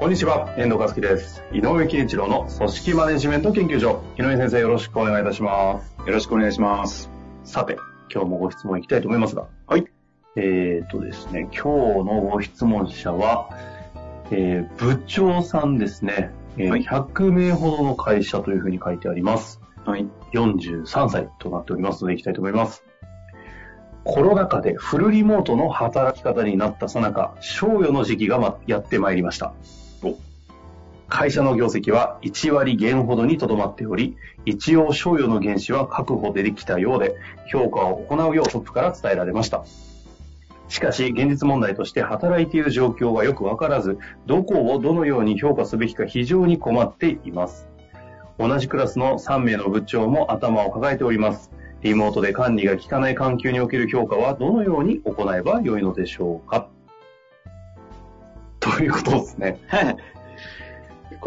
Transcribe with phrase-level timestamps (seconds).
[0.00, 1.42] こんにちは、遠藤和樹です。
[1.52, 4.04] 井上健一郎の組織マネジメント研究所。
[4.16, 5.96] 井上先生、よろしくお願いいたします。
[6.06, 7.10] よろしくお願いします。
[7.42, 7.76] さて、
[8.08, 9.48] 今日もご質問いきたいと思いますが。
[9.66, 9.86] はい。
[10.36, 13.50] えーとですね、今日のご質問者は、
[14.30, 16.30] えー部長さんですね。
[16.58, 19.60] えーはい100名ほどの会社というふうに書いてあります。
[19.84, 20.06] はい。
[20.32, 22.84] 43歳となっておりますので、いきたいと思います。
[24.04, 29.54] コロナ禍でフルリモートの働き方になったさなか、賞与の時期がまやってまいりました。
[31.08, 37.16] 会社の業績は1割減ほどにとどまっており、一応賞与の原資は確保できたようで、
[37.50, 39.64] 評価を行うようトップから伝えられました。
[40.68, 47.68] しかし、現実問題として働いている状況がよくわからず、どこをどのように評価すべきか非常に困っています。
[48.38, 51.50] 同じクラスの3名の部長も頭を抱えております。
[51.82, 56.68] リモートで管理が効かない環境における評価はどのように行えばよいのでしょうか
[58.60, 59.58] ということですね。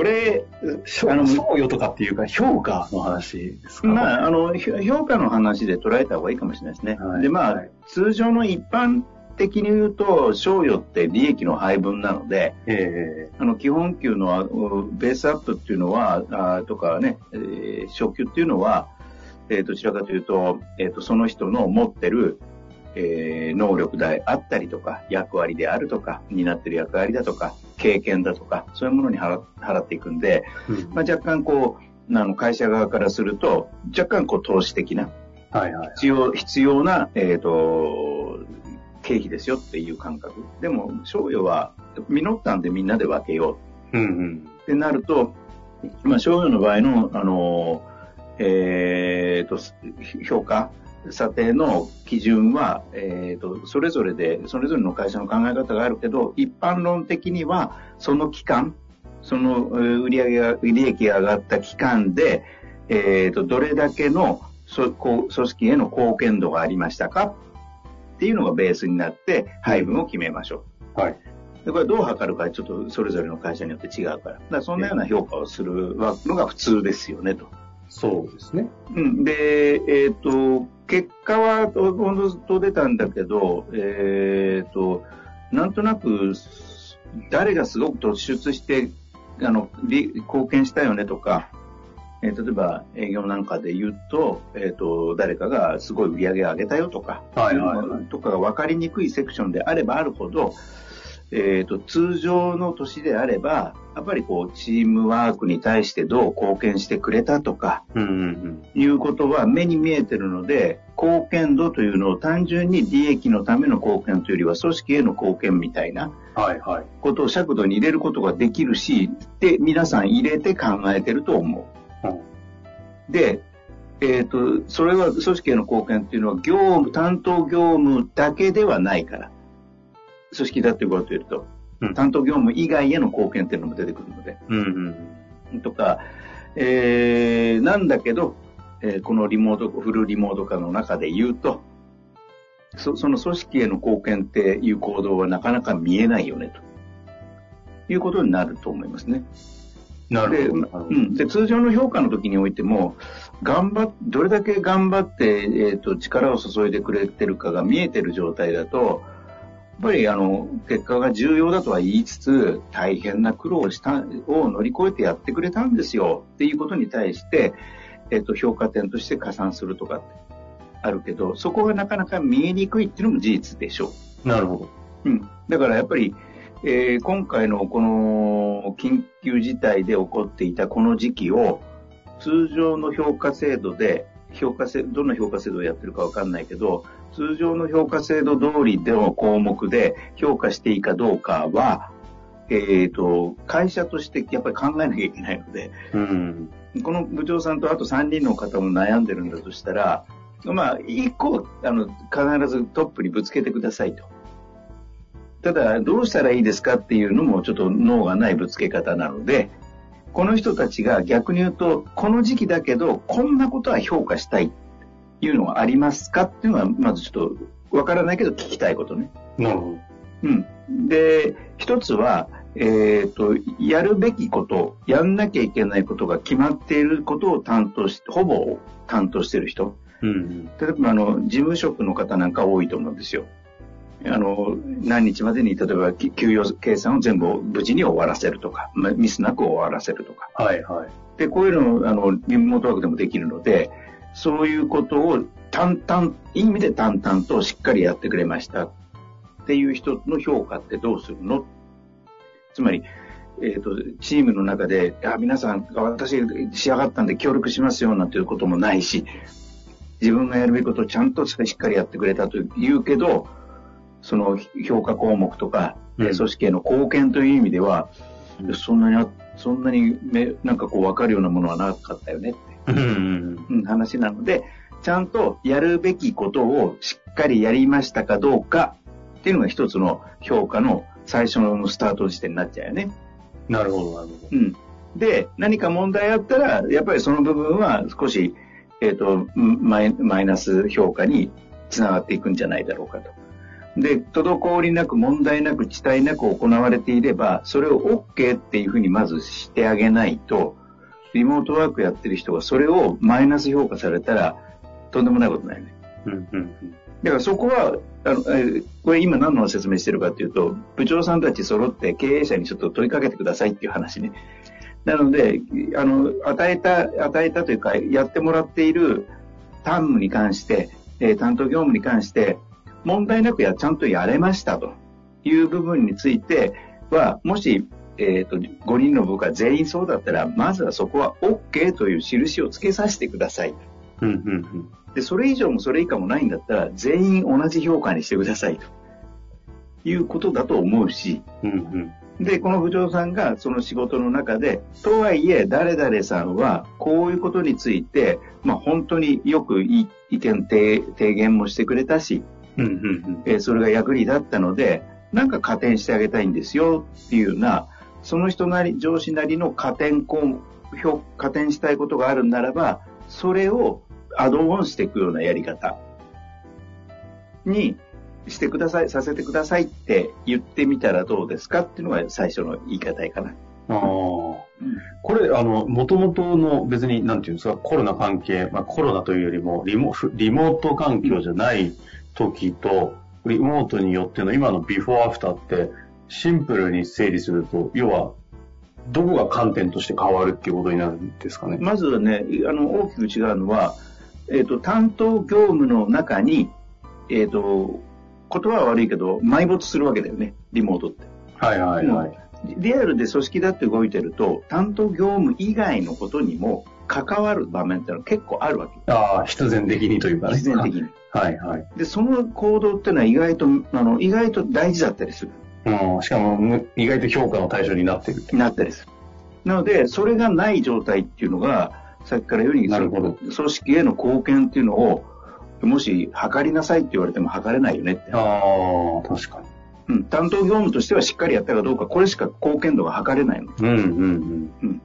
[0.02, 0.46] これ、
[0.84, 3.88] 賞あの賞与とかっていうか評価の話ですか？
[3.88, 6.98] まあ、あの、ひ評価の話で捉えた方がいいかもしれないですね。
[7.00, 7.22] はい。
[7.22, 7.70] で、まあ、はい。
[7.86, 9.04] 通常の一般
[9.38, 18.88] 的に言うと、賞与って利益の配分なので、えあの、基本給のうベースアップっていうのは、あとかね、えー昇給っていうのは、
[19.50, 22.40] えーどちらかというと、えっ、と、その人の持ってる、
[22.96, 35.10] えー能力であったりとか、役割であるとか、担ってる役割だとか、経験だとか、そういうものに払払っていくんで、ーうんまあ、若干こう、あの会社側からすると、若干こう投資的な、
[35.52, 35.90] はいはい。
[35.96, 38.40] 必要、必要な、えっ、と、
[39.02, 40.44] 経費ですよっていう感覚。
[40.62, 41.74] でも、賞与は
[42.08, 43.58] 実ったんでみんなで分けよ
[43.94, 44.50] ううんうん。
[44.62, 45.34] ってなると、
[46.04, 47.82] まあ、賞与の場合の、あの、
[48.38, 49.58] えっ、と、
[50.24, 50.72] 評価、
[51.10, 58.76] 査定の基準は、えっ、と、それぞれで、それぞれの会社の考え方があるけど、一般論的には、その期間、
[59.22, 62.44] そのえー売上が、利益が上がった期間で、
[62.90, 67.26] えっ、と、どれだけのそこう組織への貢献度がありましたか？
[68.16, 70.64] っていうのがベースになって配分を決めましょ
[70.96, 71.02] う。
[71.02, 71.18] はい。
[71.66, 74.34] で、これどう測るかちょっとそれぞれの会社によって違うから。
[74.34, 77.48] だからそんなような評価をするのが普通ですよね、と。
[77.92, 78.70] そうですね。
[78.96, 79.24] うん。
[79.26, 85.04] で、えっ、と、結果は、本当と出たんだけど、えっ、と、
[85.52, 86.34] なんとなく、
[87.30, 88.90] 誰がすごく突出して、
[89.42, 91.50] あの、り貢献したよねとか、
[92.24, 100.54] えー例えば営業なんかで言うと、えっ、と、誰かがすごい売り上げを上げたよとか、はいはいはいとかが分かりにくいセクションであればあるほど、
[101.32, 108.64] えっ、と、通常の年であれば、やっぱりこう、チームワークに対してどう貢献してくれたとか、うんうんうん。
[108.76, 116.12] いうことは目に見えてるので、貢献度というのを単純に利益のための貢献というよりは、組織への貢献みたいな。
[117.02, 119.10] ことを尺度に入れることができるし、
[119.40, 121.68] で、皆さん入れて考えてると思
[122.04, 122.08] う。
[122.08, 122.32] うん
[123.12, 123.44] で、
[124.00, 129.32] えっ、と、それは組織への貢献っていうのは業務、担当業務だけではないから。
[130.36, 131.46] 組織だっていうことを言うと、
[131.82, 134.38] うん担当業務以外への貢献っていうのも出てくるので。
[134.50, 134.96] うん
[135.52, 135.62] うん。
[135.62, 135.98] とか、
[136.56, 138.36] えー、なんだけど、
[138.82, 141.62] えーこのリモート、フルリモート化の中で言うと、
[142.78, 146.54] そその組織への貢献っていう行動はなかなか見えないよね、
[147.88, 149.24] ということになると思いますね。
[150.10, 150.86] でなるほど。
[150.90, 152.96] うん、で通常の評価の時においても、
[153.44, 159.02] 頑張っどれだけ頑張って、えー、と力を注いでくれてるかが見えてる状態だと、
[159.82, 167.54] ぱりあの結果が重要だとは言いつつ、大変な苦労をしたを乗り越えてやってくれたんですよっていうことに対して、
[168.10, 170.06] えー、と評価点として加算するとかって
[170.84, 173.92] あるけど、そこがなかなか見えにくいっていうのも事実でしょ
[174.24, 174.28] う。
[174.28, 174.70] なるほど。
[175.06, 176.16] うん、だからやっぱり、
[176.64, 181.60] えー今回のこの緊急事態で起こっていたこの時期を
[182.20, 191.92] 通常の評価制度で評価制どんな評価制度をやってるかわかんないけど通常の評価制度通りでの項目で評価していいかどうかは、
[192.50, 196.50] えー、と会社としてやっぱり考えなきゃいけないのでうん。
[196.84, 200.06] この部長さんとあと3人の方も悩んでるんだとしたら
[200.46, 204.06] まあ、1個あの必ずトップにぶつけてくださいと。
[205.42, 209.50] ただ、どうしたらいいですかっていうのもちょっと脳がないぶつけ方なので、
[210.14, 214.50] この人たちが逆に言うと、この時期だけど、こんなことは評価したいっ
[215.20, 217.38] ていうのはありますかっていうのは、まずちょっ
[217.70, 219.10] とわからないけど聞きたいことね。
[219.38, 219.78] なるほど。
[220.24, 220.88] うん。
[220.88, 229.78] で、一つは、えっ、と、やるべきこと、やんなきゃいけないことが決まっていることを担当し、ほぼ担当している人。
[230.02, 230.46] うん。
[230.60, 233.26] 例えば、あの、事務職の方なんか多いと思うんですよ。
[234.06, 240.30] あの、何日までに、例えば、き給与計算を全部無事に終わらせるとか、まミスなく終わらせるとか。
[240.34, 241.20] はいはい。
[241.20, 243.70] で、こういうの、あの、リモートワークでもできるので、
[244.14, 248.72] そういうことを淡々、いい意味で淡々としっかりやってくれましたっ
[249.46, 251.46] ていう人の評価ってどうするの？
[252.54, 252.84] つまり、
[253.42, 256.22] えっ、と、チームの中で、あ、皆さん、私
[256.54, 259.06] 仕上がったんで協力しますよなんていうこともないし、
[260.02, 263.28] 自分がやるべきことをちゃんとしっかりやってくれたと言うけど、
[264.02, 267.90] その評価項目とか、えーうん組織への貢献という意味では、
[268.42, 269.08] うんそんなにあ、
[269.38, 272.34] そんなにめ、なんかこう分かるようなものはなかったよねっ
[272.66, 274.44] て、うん話なので、
[274.82, 278.76] ちゃんとやるべきことをしっかりやりましたかどうか
[279.20, 282.90] っていうのが一つの評価の最初のスタート時点になっちゃうよね。
[283.48, 284.56] なるほど、なるほうん。
[284.96, 288.34] で、何か問題あったら、やっぱりその部分は少し、
[288.82, 291.30] えっ、と、マイマイナス評価に
[291.70, 293.12] つながっていくんじゃないだろうかと。
[293.78, 297.80] で、滞りなく問題なく遅滞なく行われていれば、それを
[298.16, 300.58] OK っていうふうにまずしてあげないと、
[301.14, 304.36] リモートワークやってる人がそれをマイナス評価されたら、
[304.92, 305.74] とんでもないことないね。
[306.06, 306.12] ど。
[306.12, 314.12] うんうんだからそこは、あの、えーこれ今何の説明してるかっていうと、部長さんたち揃って経営者にちょっと問いかけてくださいっていう話ね。
[314.86, 315.40] なので、
[315.76, 319.08] あの、与えた、与えたというか、やってもらっている
[319.64, 320.70] 担務に関して、
[321.00, 322.38] えー担当業務に関して、
[322.84, 324.74] 問題なくや、ちゃんとやれましたと
[325.24, 326.54] いう部分について
[326.90, 327.68] は、もし、
[327.98, 333.54] えっ、と、5人の部下全員そうだったら、まずはそこは OK という印をつけさせてください。
[334.02, 338.66] うんうんうんで、それ以上もそれ以下もないんだったら、全員同じ評価にしてくださいと。
[339.84, 352.22] いうことだと思うし、うんうんで、この部長さんがその仕事の中で、とはいえ、誰々さんは、こういうことについて、まあ本当によくい意見提提言もしてくれたし、
[352.58, 352.76] うんうんう
[353.10, 354.84] んえそれが役に立ったので、
[355.14, 357.68] なんか加点してあげたいんですよっていうような、
[358.04, 360.40] その人なり、上司なりの加点項目、
[361.18, 363.82] 加点したいことがあるならば、それを
[364.18, 365.78] アドオンしていくようなやり方
[367.46, 367.78] に
[368.28, 373.34] してください、させてくださいって言ってみたらどうですかっていうのが最初の言い方かな。
[373.70, 373.80] ああ。
[375.04, 381.74] これ、あの、もともとの別に、なんていうんですか、コロナ関係、まあコロナというよりもリモ、リモート環境じゃない
[382.14, 385.72] 時と、リモートによっての今のビフォーアフターって、
[386.08, 388.14] シンプルに整理すると、要は、
[388.90, 391.58] どこが観点として変わるっていうことになるんですかね？
[391.60, 393.76] まずはね、あの、大きく違うのは、
[394.30, 396.50] えっ、と、担当業務の中に、
[397.10, 397.80] えっ、と、
[398.32, 401.04] 言葉は悪いけど、埋没するわけだよね、リモートって。
[401.38, 402.18] はいはいはい。
[402.58, 408.92] リアルで組織だって動いてると、担当業務以外のことにも関わる場面ってのは結構あるわけ。
[408.92, 410.34] ああ、必然的にというかね。
[410.34, 410.84] 必然的に。
[411.12, 411.68] はいはい。
[411.78, 415.32] で、その行動ってのは意外と、あの、意外と大事だったりする。
[415.66, 418.24] うん、しかも、む意外と評価の対象になっている。
[418.34, 418.92] なったりする。
[419.46, 421.72] なので、それがない状態っていうのが、
[422.04, 425.06] さっきから言うように、なるほど組織への貢献っていうのを、
[425.62, 428.12] もし測りなさいって言われても測れないよねって。
[428.12, 428.42] あ
[429.06, 429.42] あ、確か
[429.88, 429.96] に。
[429.96, 433.54] うん、担当業務としてはしっかりやったかどうか、これしか貢献度が測れないの。
[433.58, 434.82] うんうん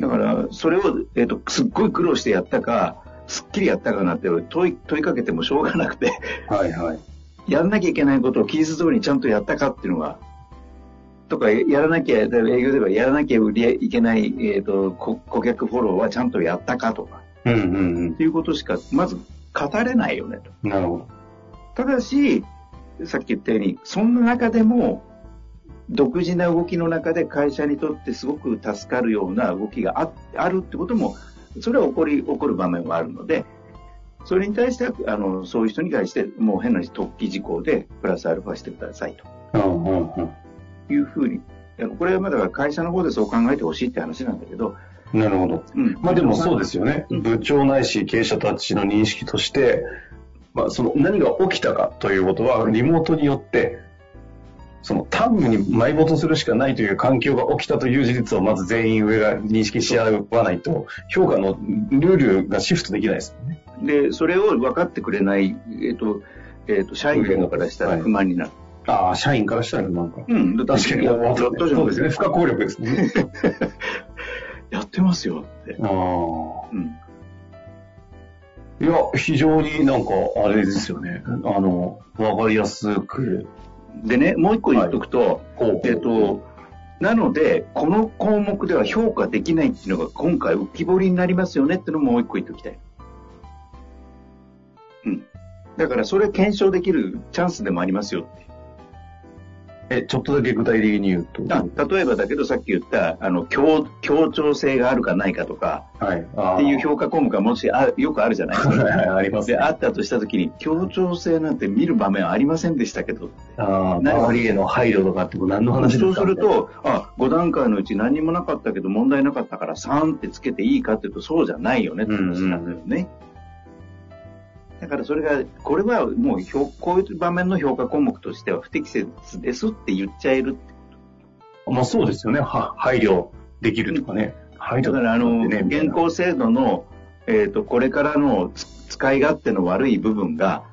[0.00, 0.82] だから、それを、
[1.14, 6.18] えっ、と、すっごい苦労してやったか、すっきりやったかなって問い問いかけてもしょうがなくて、
[6.50, 6.56] うん。
[6.56, 6.98] はいはい。
[7.46, 10.18] やんなきゃいけないことを期日通りにちゃんとやったかっていうのが、
[11.28, 17.56] とか、やらなきゃ、営業ではやらなきゃいけない、えっ、と、こ顧客フォローはちゃんとやったかとか、うんう
[18.08, 20.50] んっていうことしか、まず語れないよねと。
[20.64, 20.70] うん。
[20.70, 21.08] なるほど。
[21.76, 22.44] ただし、
[23.04, 25.04] さっき言ったように、そんな中でも、
[25.90, 31.16] 独自な動きの中で会社にとってすごく助かるような動きがああるってことも、
[31.60, 33.44] それは起こり、起こる場面はあるので、
[34.24, 39.16] それに対しては、あの、そういう人に対して、もう変な突起事項で、プラスアルファしてください
[39.54, 40.30] うんうんうん。
[40.86, 41.40] というふうに、
[41.98, 44.76] これはまだ会社の方でそう考えてほしいって話なんだけど、
[45.12, 45.64] なるほど。
[45.74, 45.98] うん。
[46.00, 47.06] まあでもそうですよね。
[47.10, 49.84] うん部長ないし経営者たちの認識として、
[50.54, 53.78] まあその何が起きたかということは、リモートによって、
[54.82, 61.58] その単務に埋没するしかないという環境が起きたという事実をまず全員上が認識し合わないと、評価の
[61.90, 63.62] ルールがシフトできないですよね。
[63.82, 66.22] で、それを分かってくれない、えっ、と、
[66.66, 68.50] えっ、と、社員からしたら不満になる。
[68.86, 70.22] ああ、社員からしたらなんか。
[70.26, 72.08] うん、確かに、そうですね。
[72.08, 73.12] 不可抗力ですね。
[74.70, 75.76] やってますよって。
[75.80, 76.68] ああ。
[76.72, 76.96] うん。
[78.80, 80.12] いや、非常になんか、
[80.44, 81.22] あれですよね。
[81.26, 83.46] あの、わかりやすく。
[84.04, 86.46] でね、もう一個言っとくと、こうえっ、と、
[87.00, 92.78] なので、この項目では評価できないっていうのが今回浮き彫りになりますよねっていうのももう一個言っておきたい。
[95.06, 95.24] うん。
[95.76, 98.46] だからそれ検証できるチャンスでもありますよって。
[99.92, 101.42] え、ちょっとだけ具体的に言うと。
[101.50, 106.20] あ例えばだけどさっき言った、あの、協協調性があるかないかとか、はい。
[106.20, 108.74] っていう評価項目がもしあよくあるじゃないですか。
[108.86, 109.58] はいはい、ありますで、ね。
[109.58, 123.08] あったとしたときに、協調性なんて見る場面はありませんでしたけど、ああ、周りへの配慮とかって何の話ですそうかすると、あ、5段階のうち何にもなかったけど問題なかったから3ってつけていいかっていうとそうじゃないよねって話なんだよね。
[124.80, 129.08] だからそれが、これはもう評、こういう場面の評価項目としては不適切
[129.40, 130.56] ですって言っちゃえる。
[131.66, 132.40] まあそうですよね。
[132.40, 133.28] は配慮
[133.60, 134.34] できるとかね。
[134.58, 136.86] 配慮だからあの、ね、現行制度の、
[137.26, 140.64] えっ、と、これからのつ使い勝手の悪い部分が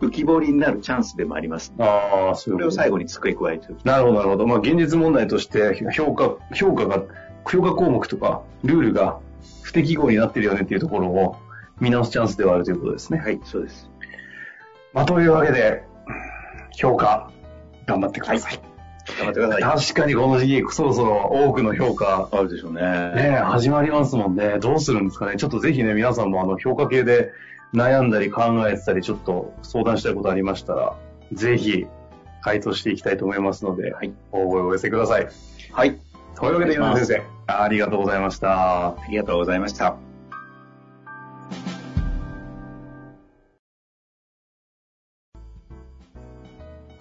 [0.00, 1.72] 浮き彫りになるチャンスでもあります。
[1.78, 2.96] ああ、そそうれを最後。
[2.96, 4.46] 後に付け加えてなるほど、なるほど。
[4.46, 7.02] まあ現実問題として評価、評価が、
[7.46, 9.18] 評価項目とかルールが
[9.62, 11.36] 不適合になってるよねっていうところを
[11.80, 13.18] 見直すチャンスではあるということですね。
[13.18, 13.90] はい、そうです。
[14.92, 15.84] まあというわけで、
[16.76, 17.30] 評価、
[17.86, 18.60] 頑張ってください。
[19.18, 19.62] 頑張ってください。
[19.62, 22.80] 確かにこの時期、そろそろ多くの評価、あるでしょうね。
[22.80, 24.58] ね、始まりますもんね。
[24.60, 25.36] どうするんですかね。
[25.36, 27.32] ちょっとぜひね、皆さんもあの、評価系で
[27.74, 30.94] 悩んだり考えてたり、ちょっと相談したいことありましたら、
[31.32, 31.86] ぜひ、
[32.42, 34.12] 回答していきたいと思いますので、はい。
[34.32, 35.28] 応募をお寄せください。
[35.72, 35.98] はい。
[36.34, 38.88] というわけで、お願いします岩根先生、ありがとうございました。
[38.88, 40.11] ありがとうございました。